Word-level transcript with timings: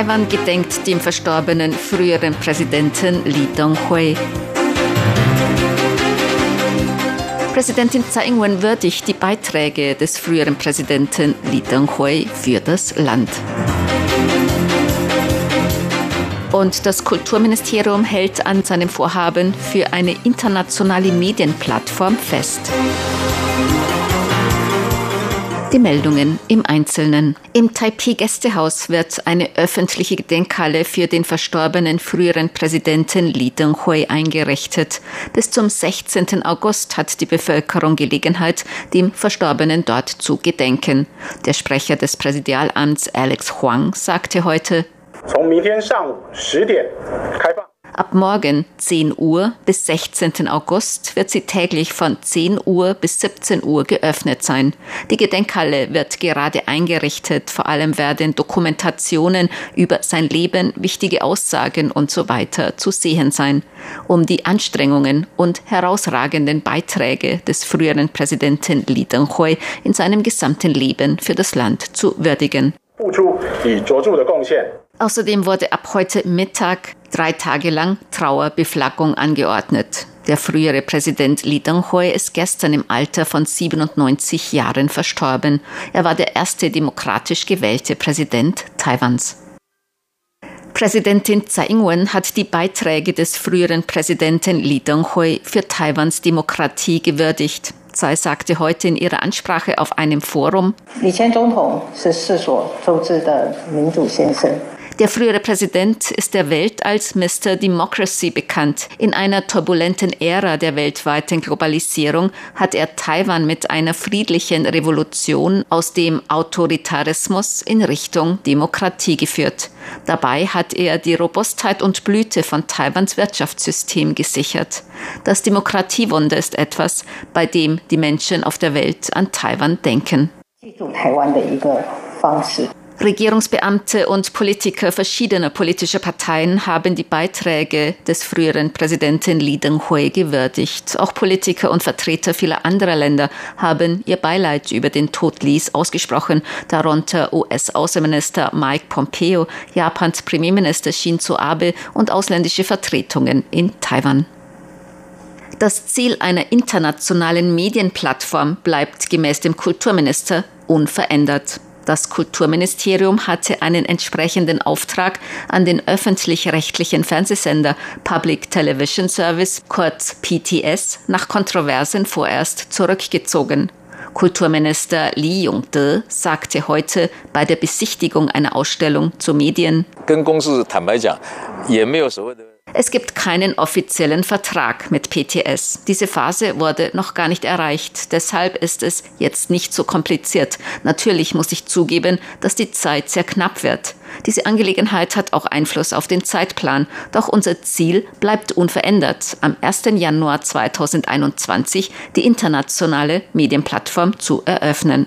Taiwan 0.00 0.30
gedenkt 0.30 0.86
dem 0.86 0.98
verstorbenen 0.98 1.74
früheren 1.74 2.32
Präsidenten 2.32 3.22
Li 3.26 3.46
Donghui. 3.54 4.16
Präsidentin 7.52 8.02
Tsai 8.10 8.28
Ing-wen 8.28 8.62
würdigt 8.62 9.06
die 9.08 9.12
Beiträge 9.12 9.94
des 9.94 10.16
früheren 10.16 10.56
Präsidenten 10.56 11.34
Li 11.52 11.60
Denghui 11.60 12.26
für 12.32 12.60
das 12.60 12.96
Land. 12.96 13.28
Und 16.50 16.86
das 16.86 17.04
Kulturministerium 17.04 18.02
hält 18.02 18.46
an 18.46 18.64
seinem 18.64 18.88
Vorhaben 18.88 19.52
für 19.52 19.92
eine 19.92 20.16
internationale 20.24 21.12
Medienplattform 21.12 22.16
fest. 22.16 22.72
Die 25.72 25.78
Meldungen 25.78 26.40
im 26.48 26.66
Einzelnen. 26.66 27.36
Im 27.52 27.72
Taipei-Gästehaus 27.72 28.90
wird 28.90 29.24
eine 29.28 29.50
öffentliche 29.54 30.16
Gedenkhalle 30.16 30.84
für 30.84 31.06
den 31.06 31.22
verstorbenen 31.22 32.00
früheren 32.00 32.48
Präsidenten 32.48 33.28
Li 33.28 33.52
Denghui 33.52 34.06
eingerichtet. 34.08 35.00
Bis 35.32 35.52
zum 35.52 35.68
16. 35.68 36.44
August 36.44 36.96
hat 36.96 37.20
die 37.20 37.26
Bevölkerung 37.26 37.94
Gelegenheit, 37.94 38.64
dem 38.94 39.12
Verstorbenen 39.12 39.84
dort 39.84 40.08
zu 40.08 40.38
gedenken. 40.38 41.06
Der 41.46 41.52
Sprecher 41.52 41.94
des 41.94 42.16
Präsidialamts 42.16 43.14
Alex 43.14 43.62
Huang 43.62 43.94
sagte 43.94 44.42
heute, 44.42 44.84
Ab 48.00 48.14
morgen 48.14 48.64
10 48.78 49.12
Uhr 49.14 49.52
bis 49.66 49.84
16. 49.84 50.48
August 50.48 51.16
wird 51.16 51.28
sie 51.28 51.42
täglich 51.42 51.92
von 51.92 52.16
10 52.18 52.58
Uhr 52.64 52.94
bis 52.94 53.20
17 53.20 53.62
Uhr 53.62 53.84
geöffnet 53.84 54.42
sein. 54.42 54.72
Die 55.10 55.18
Gedenkhalle 55.18 55.92
wird 55.92 56.18
gerade 56.18 56.66
eingerichtet. 56.66 57.50
Vor 57.50 57.66
allem 57.66 57.98
werden 57.98 58.34
Dokumentationen 58.34 59.50
über 59.76 59.98
sein 60.00 60.30
Leben, 60.30 60.72
wichtige 60.76 61.20
Aussagen 61.20 61.90
und 61.90 62.10
so 62.10 62.30
weiter 62.30 62.78
zu 62.78 62.90
sehen 62.90 63.32
sein, 63.32 63.62
um 64.08 64.24
die 64.24 64.46
Anstrengungen 64.46 65.26
und 65.36 65.60
herausragenden 65.66 66.62
Beiträge 66.62 67.42
des 67.46 67.64
früheren 67.64 68.08
Präsidenten 68.08 68.82
Li 68.86 69.04
Denghui 69.04 69.58
in 69.84 69.92
seinem 69.92 70.22
gesamten 70.22 70.72
Leben 70.72 71.18
für 71.18 71.34
das 71.34 71.54
Land 71.54 71.94
zu 71.94 72.14
würdigen. 72.16 72.72
Außerdem 75.00 75.46
wurde 75.46 75.72
ab 75.72 75.94
heute 75.94 76.28
Mittag 76.28 76.94
drei 77.10 77.32
Tage 77.32 77.70
lang 77.70 77.96
Trauerbeflaggung 78.10 79.14
angeordnet. 79.14 80.06
Der 80.26 80.36
frühere 80.36 80.82
Präsident 80.82 81.42
Li 81.42 81.58
Denghui 81.60 82.10
ist 82.10 82.34
gestern 82.34 82.74
im 82.74 82.84
Alter 82.88 83.24
von 83.24 83.46
97 83.46 84.52
Jahren 84.52 84.90
verstorben. 84.90 85.62
Er 85.94 86.04
war 86.04 86.14
der 86.14 86.36
erste 86.36 86.70
demokratisch 86.70 87.46
gewählte 87.46 87.96
Präsident 87.96 88.66
Taiwans. 88.76 89.38
Präsidentin 90.74 91.46
Tsai 91.46 91.68
Ing-wen 91.68 92.12
hat 92.12 92.36
die 92.36 92.44
Beiträge 92.44 93.14
des 93.14 93.38
früheren 93.38 93.82
Präsidenten 93.82 94.60
Li 94.60 94.80
Denghui 94.80 95.40
für 95.42 95.66
Taiwans 95.66 96.20
Demokratie 96.20 97.00
gewürdigt. 97.00 97.72
Tsai 97.92 98.16
sagte 98.16 98.58
heute 98.58 98.88
in 98.88 98.96
ihrer 98.96 99.22
Ansprache 99.22 99.78
auf 99.78 99.96
einem 99.96 100.20
Forum, 100.20 100.74
der 105.00 105.08
frühere 105.08 105.40
Präsident 105.40 106.10
ist 106.10 106.34
der 106.34 106.50
Welt 106.50 106.84
als 106.84 107.14
Mr. 107.14 107.56
Democracy 107.56 108.30
bekannt. 108.30 108.86
In 108.98 109.14
einer 109.14 109.46
turbulenten 109.46 110.12
Ära 110.20 110.58
der 110.58 110.76
weltweiten 110.76 111.40
Globalisierung 111.40 112.30
hat 112.54 112.74
er 112.74 112.96
Taiwan 112.96 113.46
mit 113.46 113.70
einer 113.70 113.94
friedlichen 113.94 114.66
Revolution 114.66 115.64
aus 115.70 115.94
dem 115.94 116.20
Autoritarismus 116.28 117.62
in 117.62 117.82
Richtung 117.82 118.40
Demokratie 118.44 119.16
geführt. 119.16 119.70
Dabei 120.04 120.44
hat 120.44 120.74
er 120.74 120.98
die 120.98 121.14
Robustheit 121.14 121.82
und 121.82 122.04
Blüte 122.04 122.42
von 122.42 122.66
Taiwans 122.66 123.16
Wirtschaftssystem 123.16 124.14
gesichert. 124.14 124.82
Das 125.24 125.40
Demokratiewunder 125.40 126.36
ist 126.36 126.58
etwas, 126.58 127.06
bei 127.32 127.46
dem 127.46 127.80
die 127.90 127.96
Menschen 127.96 128.44
auf 128.44 128.58
der 128.58 128.74
Welt 128.74 129.16
an 129.16 129.32
Taiwan 129.32 129.78
denken. 129.82 130.28
Regierungsbeamte 133.02 134.08
und 134.08 134.34
Politiker 134.34 134.92
verschiedener 134.92 135.48
politischer 135.48 136.00
Parteien 136.00 136.66
haben 136.66 136.94
die 136.94 137.02
Beiträge 137.02 137.94
des 138.06 138.22
früheren 138.22 138.74
Präsidenten 138.74 139.40
Li 139.40 139.56
Denghui 139.56 140.10
gewürdigt. 140.10 141.00
Auch 141.00 141.14
Politiker 141.14 141.70
und 141.70 141.82
Vertreter 141.82 142.34
vieler 142.34 142.66
anderer 142.66 142.96
Länder 142.96 143.30
haben 143.56 144.02
ihr 144.04 144.18
Beileid 144.18 144.70
über 144.70 144.90
den 144.90 145.12
Tod 145.12 145.42
Lis 145.42 145.74
ausgesprochen, 145.74 146.42
darunter 146.68 147.32
US-Außenminister 147.32 148.50
Mike 148.54 148.84
Pompeo, 148.90 149.46
Japans 149.74 150.20
Premierminister 150.20 150.92
Shinzo 150.92 151.38
Abe 151.38 151.72
und 151.94 152.10
ausländische 152.10 152.64
Vertretungen 152.64 153.44
in 153.50 153.72
Taiwan. 153.80 154.26
Das 155.58 155.86
Ziel 155.86 156.18
einer 156.20 156.52
internationalen 156.52 157.54
Medienplattform 157.54 158.58
bleibt 158.62 159.08
gemäß 159.08 159.40
dem 159.40 159.56
Kulturminister 159.56 160.44
unverändert. 160.66 161.60
Das 161.90 162.08
Kulturministerium 162.08 163.26
hatte 163.26 163.62
einen 163.62 163.84
entsprechenden 163.84 164.62
Auftrag 164.62 165.18
an 165.48 165.64
den 165.64 165.82
öffentlich-rechtlichen 165.88 167.02
Fernsehsender 167.02 167.74
Public 168.04 168.48
Television 168.48 169.08
Service, 169.08 169.62
kurz 169.66 170.14
PTS, 170.22 171.00
nach 171.08 171.26
Kontroversen 171.26 172.06
vorerst 172.06 172.72
zurückgezogen. 172.72 173.72
Kulturminister 174.14 175.10
Li 175.16 175.48
Yongde 175.48 176.04
sagte 176.06 176.68
heute 176.68 177.10
bei 177.32 177.44
der 177.44 177.56
Besichtigung 177.56 178.28
einer 178.28 178.54
Ausstellung 178.54 179.10
zu 179.18 179.34
Medien, 179.34 179.84
es 182.72 182.90
gibt 182.90 183.14
keinen 183.14 183.58
offiziellen 183.58 184.24
Vertrag 184.24 184.90
mit 184.90 185.10
PTS. 185.10 185.84
Diese 185.86 186.06
Phase 186.06 186.60
wurde 186.60 186.90
noch 186.92 187.14
gar 187.14 187.28
nicht 187.28 187.44
erreicht. 187.44 188.12
Deshalb 188.12 188.56
ist 188.56 188.82
es 188.82 189.02
jetzt 189.18 189.50
nicht 189.50 189.74
so 189.74 189.84
kompliziert. 189.84 190.58
Natürlich 190.84 191.34
muss 191.34 191.52
ich 191.52 191.66
zugeben, 191.66 192.18
dass 192.40 192.54
die 192.54 192.70
Zeit 192.70 193.10
sehr 193.10 193.24
knapp 193.24 193.62
wird. 193.62 193.94
Diese 194.26 194.46
Angelegenheit 194.46 195.16
hat 195.16 195.32
auch 195.32 195.46
Einfluss 195.46 195.92
auf 195.92 196.06
den 196.06 196.24
Zeitplan. 196.24 196.86
Doch 197.12 197.28
unser 197.28 197.62
Ziel 197.62 198.06
bleibt 198.20 198.52
unverändert, 198.52 199.36
am 199.40 199.56
1. 199.60 199.82
Januar 199.94 200.40
2021 200.40 201.90
die 202.16 202.26
internationale 202.26 203.22
Medienplattform 203.32 204.18
zu 204.18 204.42
eröffnen. 204.44 205.06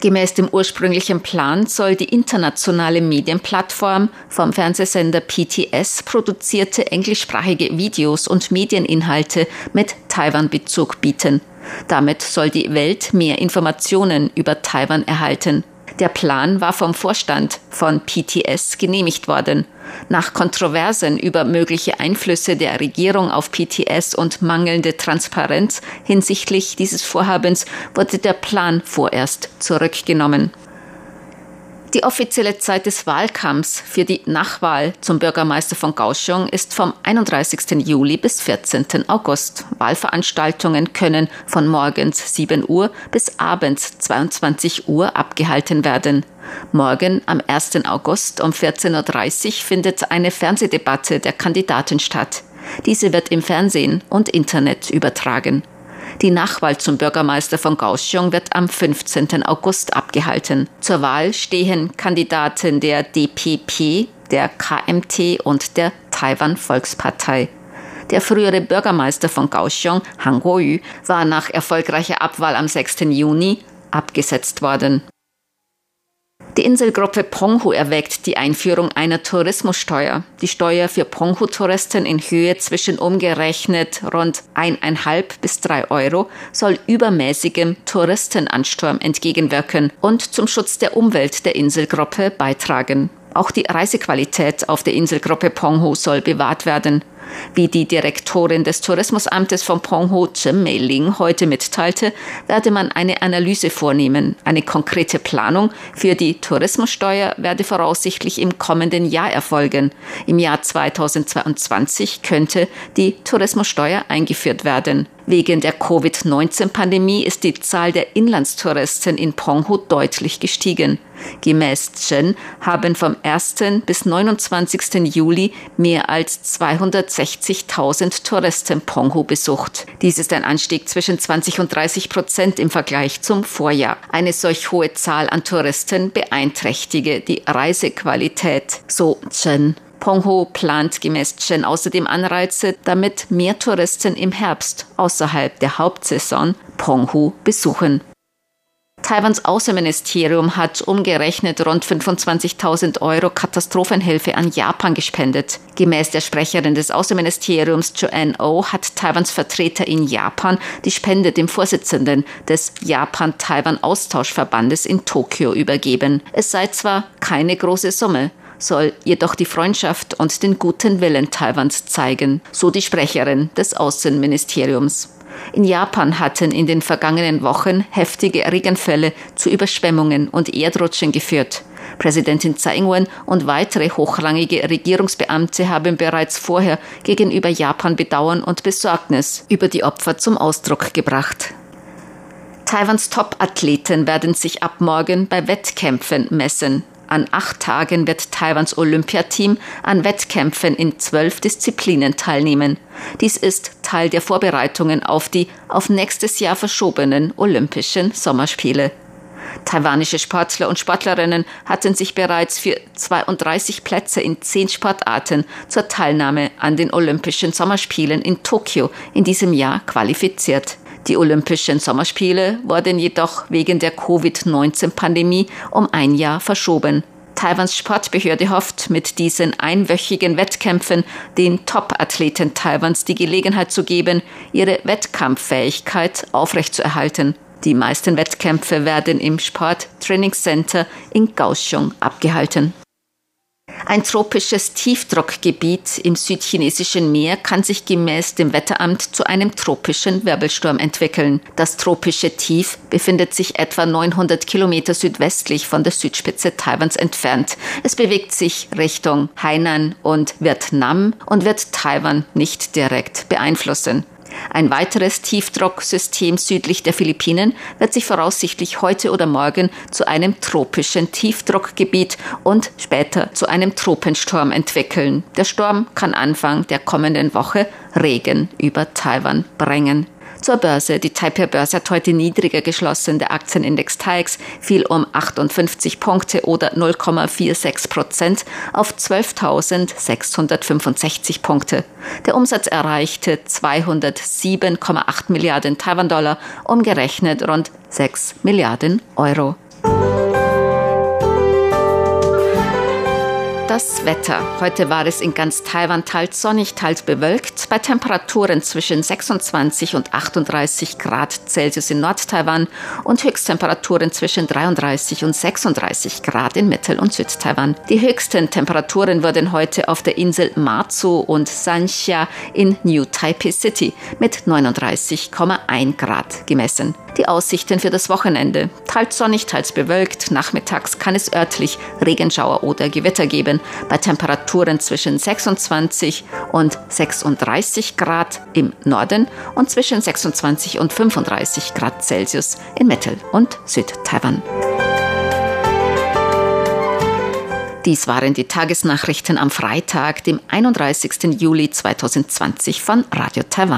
Gemäß 0.00 0.34
dem 0.34 0.48
ursprünglichen 0.48 1.20
Plan 1.20 1.66
soll 1.66 1.96
die 1.96 2.04
internationale 2.04 3.00
Medienplattform 3.00 4.10
vom 4.28 4.52
Fernsehsender 4.52 5.20
PTS 5.20 6.04
produzierte 6.04 6.92
englischsprachige 6.92 7.76
Videos 7.76 8.28
und 8.28 8.52
Medieninhalte 8.52 9.48
mit 9.72 9.96
Taiwan-Bezug 10.08 11.00
bieten. 11.00 11.40
Damit 11.88 12.22
soll 12.22 12.50
die 12.50 12.72
Welt 12.72 13.12
mehr 13.12 13.38
Informationen 13.40 14.30
über 14.36 14.62
Taiwan 14.62 15.06
erhalten. 15.06 15.64
Der 15.98 16.08
Plan 16.08 16.60
war 16.60 16.72
vom 16.72 16.94
Vorstand 16.94 17.58
von 17.70 18.00
PTS 18.00 18.78
genehmigt 18.78 19.26
worden. 19.26 19.66
Nach 20.08 20.32
Kontroversen 20.32 21.18
über 21.18 21.44
mögliche 21.44 21.98
Einflüsse 21.98 22.56
der 22.56 22.78
Regierung 22.78 23.32
auf 23.32 23.50
PTS 23.50 24.14
und 24.14 24.40
mangelnde 24.40 24.96
Transparenz 24.96 25.80
hinsichtlich 26.04 26.76
dieses 26.76 27.02
Vorhabens 27.02 27.66
wurde 27.94 28.18
der 28.18 28.34
Plan 28.34 28.80
vorerst 28.84 29.48
zurückgenommen. 29.58 30.52
Die 31.94 32.02
offizielle 32.04 32.58
Zeit 32.58 32.84
des 32.84 33.06
Wahlkampfs 33.06 33.80
für 33.80 34.04
die 34.04 34.20
Nachwahl 34.26 34.92
zum 35.00 35.18
Bürgermeister 35.18 35.74
von 35.74 35.94
Kaohsiung 35.94 36.46
ist 36.48 36.74
vom 36.74 36.92
31. 37.02 37.86
Juli 37.86 38.18
bis 38.18 38.42
14. 38.42 39.08
August. 39.08 39.64
Wahlveranstaltungen 39.78 40.92
können 40.92 41.28
von 41.46 41.66
morgens 41.66 42.34
7 42.34 42.64
Uhr 42.68 42.90
bis 43.10 43.38
abends 43.38 43.96
22 43.98 44.86
Uhr 44.86 45.16
abgehalten 45.16 45.82
werden. 45.82 46.26
Morgen 46.72 47.22
am 47.24 47.40
1. 47.46 47.86
August 47.86 48.42
um 48.42 48.50
14.30 48.50 49.46
Uhr 49.46 49.52
findet 49.52 50.10
eine 50.10 50.30
Fernsehdebatte 50.30 51.20
der 51.20 51.32
Kandidaten 51.32 52.00
statt. 52.00 52.42
Diese 52.84 53.14
wird 53.14 53.30
im 53.30 53.40
Fernsehen 53.40 54.02
und 54.10 54.28
Internet 54.28 54.90
übertragen. 54.90 55.62
Die 56.22 56.30
Nachwahl 56.30 56.78
zum 56.78 56.98
Bürgermeister 56.98 57.58
von 57.58 57.76
Kaohsiung 57.76 58.32
wird 58.32 58.54
am 58.54 58.68
15. 58.68 59.44
August 59.44 59.94
abgehalten. 59.94 60.68
Zur 60.80 61.02
Wahl 61.02 61.32
stehen 61.32 61.96
Kandidaten 61.96 62.80
der 62.80 63.02
DPP, 63.02 64.08
der 64.30 64.48
KMT 64.48 65.40
und 65.44 65.76
der 65.76 65.92
Taiwan 66.10 66.56
Volkspartei. 66.56 67.48
Der 68.10 68.20
frühere 68.20 68.60
Bürgermeister 68.60 69.28
von 69.28 69.50
Kaohsiung, 69.50 70.02
Han 70.24 70.40
Kuo-yu, 70.40 70.78
war 71.06 71.24
nach 71.24 71.50
erfolgreicher 71.50 72.22
Abwahl 72.22 72.56
am 72.56 72.66
6. 72.66 73.00
Juni 73.00 73.58
abgesetzt 73.90 74.62
worden. 74.62 75.02
Die 76.58 76.64
Inselgruppe 76.64 77.22
Penghu 77.22 77.70
erwägt 77.70 78.26
die 78.26 78.36
Einführung 78.36 78.90
einer 78.90 79.22
Tourismussteuer. 79.22 80.24
Die 80.40 80.48
Steuer 80.48 80.88
für 80.88 81.04
Penghu-Touristen 81.04 82.04
in 82.04 82.18
Höhe 82.18 82.56
zwischen 82.58 82.98
umgerechnet 82.98 84.02
rund 84.12 84.42
eineinhalb 84.54 85.40
bis 85.40 85.60
drei 85.60 85.88
Euro 85.88 86.28
soll 86.50 86.80
übermäßigem 86.88 87.76
Touristenansturm 87.84 88.98
entgegenwirken 88.98 89.92
und 90.00 90.34
zum 90.34 90.48
Schutz 90.48 90.78
der 90.78 90.96
Umwelt 90.96 91.46
der 91.46 91.54
Inselgruppe 91.54 92.32
beitragen. 92.32 93.08
Auch 93.34 93.52
die 93.52 93.66
Reisequalität 93.68 94.68
auf 94.68 94.82
der 94.82 94.94
Inselgruppe 94.94 95.50
Penghu 95.50 95.94
soll 95.94 96.22
bewahrt 96.22 96.66
werden. 96.66 97.04
Wie 97.54 97.68
die 97.68 97.86
Direktorin 97.86 98.64
des 98.64 98.80
Tourismusamtes 98.80 99.62
von 99.62 99.80
Penghu, 99.80 100.28
Chen 100.28 100.62
Mei-Ling, 100.62 101.18
heute 101.18 101.46
mitteilte, 101.46 102.12
werde 102.46 102.70
man 102.70 102.92
eine 102.92 103.22
Analyse 103.22 103.70
vornehmen. 103.70 104.36
Eine 104.44 104.62
konkrete 104.62 105.18
Planung 105.18 105.70
für 105.94 106.14
die 106.14 106.40
Tourismussteuer 106.40 107.34
werde 107.36 107.64
voraussichtlich 107.64 108.40
im 108.40 108.58
kommenden 108.58 109.06
Jahr 109.06 109.30
erfolgen. 109.30 109.92
Im 110.26 110.38
Jahr 110.38 110.62
2022 110.62 112.22
könnte 112.22 112.68
die 112.96 113.16
Tourismussteuer 113.24 114.04
eingeführt 114.08 114.64
werden. 114.64 115.08
Wegen 115.28 115.60
der 115.60 115.74
Covid-19-Pandemie 115.74 117.22
ist 117.22 117.44
die 117.44 117.52
Zahl 117.52 117.92
der 117.92 118.16
Inlandstouristen 118.16 119.18
in 119.18 119.34
Penghu 119.34 119.76
deutlich 119.76 120.40
gestiegen. 120.40 120.98
Gemäß 121.42 121.92
Chen 121.92 122.34
haben 122.62 122.94
vom 122.94 123.14
1. 123.22 123.56
bis 123.84 124.06
29. 124.06 125.14
Juli 125.14 125.52
mehr 125.76 126.08
als 126.08 126.58
260.000 126.58 128.22
Touristen 128.24 128.80
Penghu 128.80 129.22
besucht. 129.22 129.84
Dies 130.00 130.16
ist 130.18 130.32
ein 130.32 130.44
Anstieg 130.44 130.88
zwischen 130.88 131.18
20 131.18 131.60
und 131.60 131.74
30 131.74 132.08
Prozent 132.08 132.58
im 132.58 132.70
Vergleich 132.70 133.20
zum 133.20 133.44
Vorjahr. 133.44 133.98
Eine 134.10 134.32
solch 134.32 134.72
hohe 134.72 134.94
Zahl 134.94 135.28
an 135.28 135.44
Touristen 135.44 136.10
beeinträchtige 136.10 137.20
die 137.20 137.42
Reisequalität, 137.46 138.80
so 138.88 139.18
Chen. 139.28 139.76
Penghu 140.00 140.46
plant 140.46 141.00
gemäß 141.00 141.36
Chen 141.36 141.64
außerdem 141.64 142.06
Anreize, 142.06 142.76
damit 142.84 143.30
mehr 143.30 143.58
Touristen 143.58 144.14
im 144.14 144.32
Herbst 144.32 144.86
außerhalb 144.96 145.58
der 145.60 145.78
Hauptsaison 145.78 146.54
Penghu 146.76 147.32
besuchen. 147.44 148.00
Taiwans 149.02 149.44
Außenministerium 149.44 150.56
hat 150.56 150.80
umgerechnet 150.82 151.64
rund 151.64 151.84
25.000 151.84 153.00
Euro 153.00 153.30
Katastrophenhilfe 153.30 154.34
an 154.34 154.50
Japan 154.50 154.92
gespendet. 154.92 155.60
Gemäß 155.76 156.10
der 156.10 156.20
Sprecherin 156.20 156.74
des 156.74 156.90
Außenministeriums 156.90 157.92
Joanne 157.96 158.34
oh 158.38 158.66
hat 158.66 158.96
Taiwans 158.96 159.30
Vertreter 159.30 159.86
in 159.86 160.02
Japan 160.02 160.58
die 160.84 160.90
Spende 160.90 161.32
dem 161.32 161.48
Vorsitzenden 161.48 162.26
des 162.48 162.74
Japan-Taiwan-Austauschverbandes 162.82 164.84
in 164.84 165.06
Tokio 165.06 165.54
übergeben. 165.54 166.22
Es 166.32 166.50
sei 166.50 166.66
zwar 166.66 167.04
keine 167.20 167.56
große 167.56 167.92
Summe, 167.92 168.30
soll 168.58 168.92
jedoch 169.04 169.34
die 169.34 169.44
Freundschaft 169.44 170.18
und 170.18 170.42
den 170.42 170.58
guten 170.58 171.00
Willen 171.00 171.30
Taiwans 171.30 171.86
zeigen, 171.86 172.40
so 172.52 172.70
die 172.70 172.82
Sprecherin 172.82 173.50
des 173.56 173.74
Außenministeriums. 173.74 175.14
In 175.52 175.64
Japan 175.64 176.18
hatten 176.18 176.50
in 176.50 176.66
den 176.66 176.82
vergangenen 176.82 177.42
Wochen 177.42 177.84
heftige 177.90 178.50
Regenfälle 178.50 179.12
zu 179.34 179.50
Überschwemmungen 179.50 180.28
und 180.28 180.54
Erdrutschen 180.54 181.12
geführt. 181.12 181.62
Präsidentin 181.98 182.56
Tsai 182.56 182.76
Ing-wen 182.76 183.08
und 183.26 183.46
weitere 183.46 183.88
hochrangige 183.90 184.68
Regierungsbeamte 184.68 185.68
haben 185.68 185.96
bereits 185.96 186.38
vorher 186.38 186.78
gegenüber 187.02 187.48
Japan 187.48 187.96
Bedauern 187.96 188.42
und 188.42 188.62
Besorgnis 188.62 189.44
über 189.48 189.68
die 189.68 189.84
Opfer 189.84 190.18
zum 190.18 190.36
Ausdruck 190.36 190.92
gebracht. 190.92 191.54
Taiwans 192.66 193.08
Top-Athleten 193.08 194.06
werden 194.06 194.34
sich 194.34 194.62
ab 194.62 194.80
morgen 194.80 195.26
bei 195.26 195.48
Wettkämpfen 195.48 196.26
messen. 196.30 196.84
An 197.08 197.26
acht 197.30 197.60
Tagen 197.60 198.06
wird 198.06 198.30
Taiwans 198.30 198.76
Olympiateam 198.76 199.56
an 199.82 200.04
Wettkämpfen 200.04 200.76
in 200.76 200.98
zwölf 200.98 201.40
Disziplinen 201.40 202.16
teilnehmen. 202.16 202.76
Dies 203.20 203.36
ist 203.36 203.72
Teil 203.82 204.10
der 204.10 204.20
Vorbereitungen 204.20 205.02
auf 205.02 205.28
die 205.28 205.48
auf 205.68 205.88
nächstes 205.88 206.38
Jahr 206.38 206.56
verschobenen 206.56 207.32
Olympischen 207.36 208.12
Sommerspiele. 208.12 208.92
Taiwanische 209.64 210.18
Sportler 210.18 210.68
und 210.68 210.78
Sportlerinnen 210.78 211.44
hatten 211.64 211.94
sich 211.94 212.14
bereits 212.14 212.58
für 212.58 212.76
32 212.94 213.84
Plätze 213.84 214.20
in 214.20 214.40
zehn 214.40 214.68
Sportarten 214.68 215.44
zur 215.68 215.88
Teilnahme 215.88 216.50
an 216.58 216.76
den 216.76 216.92
Olympischen 216.92 217.52
Sommerspielen 217.52 218.22
in 218.22 218.42
Tokio 218.42 218.90
in 219.14 219.24
diesem 219.24 219.52
Jahr 219.52 219.80
qualifiziert. 219.86 220.78
Die 221.06 221.16
Olympischen 221.16 221.80
Sommerspiele 221.80 222.58
wurden 222.64 222.98
jedoch 222.98 223.44
wegen 223.48 223.78
der 223.78 223.92
Covid-19-Pandemie 223.92 225.46
um 225.70 225.88
ein 225.92 226.14
Jahr 226.14 226.40
verschoben. 226.40 227.02
Taiwans 227.34 227.76
Sportbehörde 227.76 228.50
hofft, 228.50 228.90
mit 228.90 229.18
diesen 229.18 229.58
einwöchigen 229.60 230.36
Wettkämpfen 230.36 231.04
den 231.38 231.64
Top-Athleten 231.66 232.52
Taiwans 232.52 233.04
die 233.04 233.14
Gelegenheit 233.14 233.70
zu 233.70 233.84
geben, 233.84 234.22
ihre 234.52 234.80
Wettkampffähigkeit 234.82 236.26
aufrechtzuerhalten. 236.32 237.36
Die 237.64 237.74
meisten 237.74 238.16
Wettkämpfe 238.16 238.84
werden 238.84 239.20
im 239.20 239.38
Sport 239.38 239.88
Training 240.00 240.32
Center 240.32 240.86
in 241.12 241.34
Kaohsiung 241.34 241.92
abgehalten. 242.00 242.72
Ein 243.86 244.02
tropisches 244.02 244.74
Tiefdruckgebiet 244.74 245.98
im 245.98 246.14
südchinesischen 246.14 247.10
Meer 247.10 247.36
kann 247.36 247.62
sich 247.62 247.86
gemäß 247.86 248.34
dem 248.34 248.52
Wetteramt 248.52 249.02
zu 249.02 249.24
einem 249.24 249.54
tropischen 249.56 250.26
Wirbelsturm 250.26 250.78
entwickeln. 250.78 251.40
Das 251.56 251.76
tropische 251.78 252.36
Tief 252.36 252.78
befindet 252.90 253.32
sich 253.34 253.58
etwa 253.58 253.86
900 253.86 254.46
Kilometer 254.46 254.94
südwestlich 254.94 255.66
von 255.66 255.84
der 255.84 255.92
Südspitze 255.92 256.56
Taiwans 256.56 256.96
entfernt. 256.96 257.56
Es 257.82 257.96
bewegt 257.96 258.32
sich 258.32 258.68
Richtung 258.76 259.30
Hainan 259.42 259.94
und 260.02 260.34
Vietnam 260.38 261.14
und 261.24 261.44
wird 261.44 261.72
Taiwan 261.72 262.26
nicht 262.34 262.76
direkt 262.76 263.28
beeinflussen. 263.28 264.04
Ein 264.50 264.70
weiteres 264.70 265.22
Tiefdrucksystem 265.22 266.38
südlich 266.38 266.82
der 266.82 266.92
Philippinen 266.92 267.54
wird 267.78 267.92
sich 267.92 268.04
voraussichtlich 268.04 268.82
heute 268.82 269.10
oder 269.10 269.26
morgen 269.26 269.70
zu 269.90 270.06
einem 270.06 270.40
tropischen 270.40 271.12
Tiefdruckgebiet 271.12 272.18
und 272.44 272.70
später 272.78 273.32
zu 273.34 273.46
einem 273.48 273.74
Tropensturm 273.74 274.52
entwickeln. 274.52 275.24
Der 275.36 275.44
Sturm 275.44 275.86
kann 275.94 276.14
Anfang 276.14 276.66
der 276.66 276.78
kommenden 276.78 277.34
Woche 277.34 277.66
Regen 277.94 278.48
über 278.58 278.92
Taiwan 278.94 279.44
bringen. 279.56 280.06
Zur 280.40 280.56
Börse. 280.56 280.98
Die 280.98 281.10
Taipei-Börse 281.10 281.76
hat 281.78 281.90
heute 281.90 282.12
niedriger 282.12 282.62
geschlossen. 282.62 283.18
Der 283.18 283.32
Aktienindex 283.32 283.98
TAIX 283.98 284.38
fiel 284.60 284.86
um 284.86 285.04
58 285.12 285.98
Punkte 286.00 286.46
oder 286.46 286.74
0,46 286.74 287.88
Prozent 287.88 288.44
auf 288.72 288.94
12.665 288.94 291.42
Punkte. 291.42 291.84
Der 292.26 292.36
Umsatz 292.36 292.66
erreichte 292.66 293.38
207,8 293.46 295.24
Milliarden 295.28 295.78
Taiwan-Dollar, 295.78 296.38
umgerechnet 296.64 297.48
rund 297.48 297.70
6 297.90 298.34
Milliarden 298.42 299.00
Euro. 299.16 299.54
Das 303.78 304.04
Wetter. 304.04 304.60
Heute 304.60 304.90
war 304.90 305.06
es 305.06 305.20
in 305.20 305.34
ganz 305.34 305.62
Taiwan 305.62 306.04
teils 306.04 306.42
sonnig, 306.42 306.74
teils 306.74 307.02
bewölkt, 307.02 307.68
bei 307.68 307.78
Temperaturen 307.78 308.60
zwischen 308.60 309.04
26 309.04 309.94
und 309.94 310.12
38 310.12 310.98
Grad 310.98 311.32
Celsius 311.46 311.88
in 311.92 312.00
Nord-Taiwan 312.00 312.66
und 313.04 313.22
Höchsttemperaturen 313.22 314.10
zwischen 314.10 314.48
33 314.48 315.22
und 315.22 315.36
36 315.36 316.24
Grad 316.24 316.56
in 316.56 316.68
Mittel- 316.68 316.98
und 316.98 317.12
Südtaiwan. 317.12 317.76
Die 317.88 318.00
höchsten 318.00 318.50
Temperaturen 318.50 319.22
wurden 319.22 319.52
heute 319.52 319.88
auf 319.88 320.02
der 320.02 320.18
Insel 320.18 320.50
Matsu 320.56 321.20
und 321.20 321.48
Sanxia 321.48 322.26
in 322.54 322.76
New 322.82 323.04
Taipei 323.04 323.52
City 323.52 323.94
mit 324.18 324.38
39,1 324.48 325.96
Grad 325.96 326.48
gemessen. 326.48 326.96
Die 327.18 327.26
Aussichten 327.26 327.80
für 327.80 327.90
das 327.90 328.08
Wochenende. 328.08 328.70
Teils 328.86 329.18
sonnig, 329.18 329.46
teils 329.46 329.72
bewölkt. 329.72 330.30
Nachmittags 330.30 331.00
kann 331.00 331.16
es 331.16 331.32
örtlich 331.32 331.76
Regenschauer 332.00 332.62
oder 332.62 332.88
Gewitter 332.88 333.26
geben. 333.26 333.60
Bei 333.88 333.98
Temperaturen 333.98 334.78
zwischen 334.78 335.18
26 335.18 336.24
und 336.52 336.78
36 336.88 337.96
Grad 337.96 338.40
im 338.54 338.72
Norden 338.84 339.26
und 339.56 339.68
zwischen 339.68 340.00
26 340.00 340.78
und 340.78 340.92
35 340.92 341.74
Grad 341.74 342.04
Celsius 342.04 342.56
in 342.78 342.86
Mittel- 342.86 343.18
und 343.32 343.58
Südtaiwan. 343.64 344.40
Dies 347.84 348.06
waren 348.06 348.34
die 348.34 348.44
Tagesnachrichten 348.44 349.38
am 349.38 349.50
Freitag, 349.50 350.22
dem 350.22 350.40
31. 350.48 351.40
Juli 351.40 351.70
2020 351.70 352.82
von 352.82 353.04
Radio 353.10 353.42
Taiwan. 353.48 353.76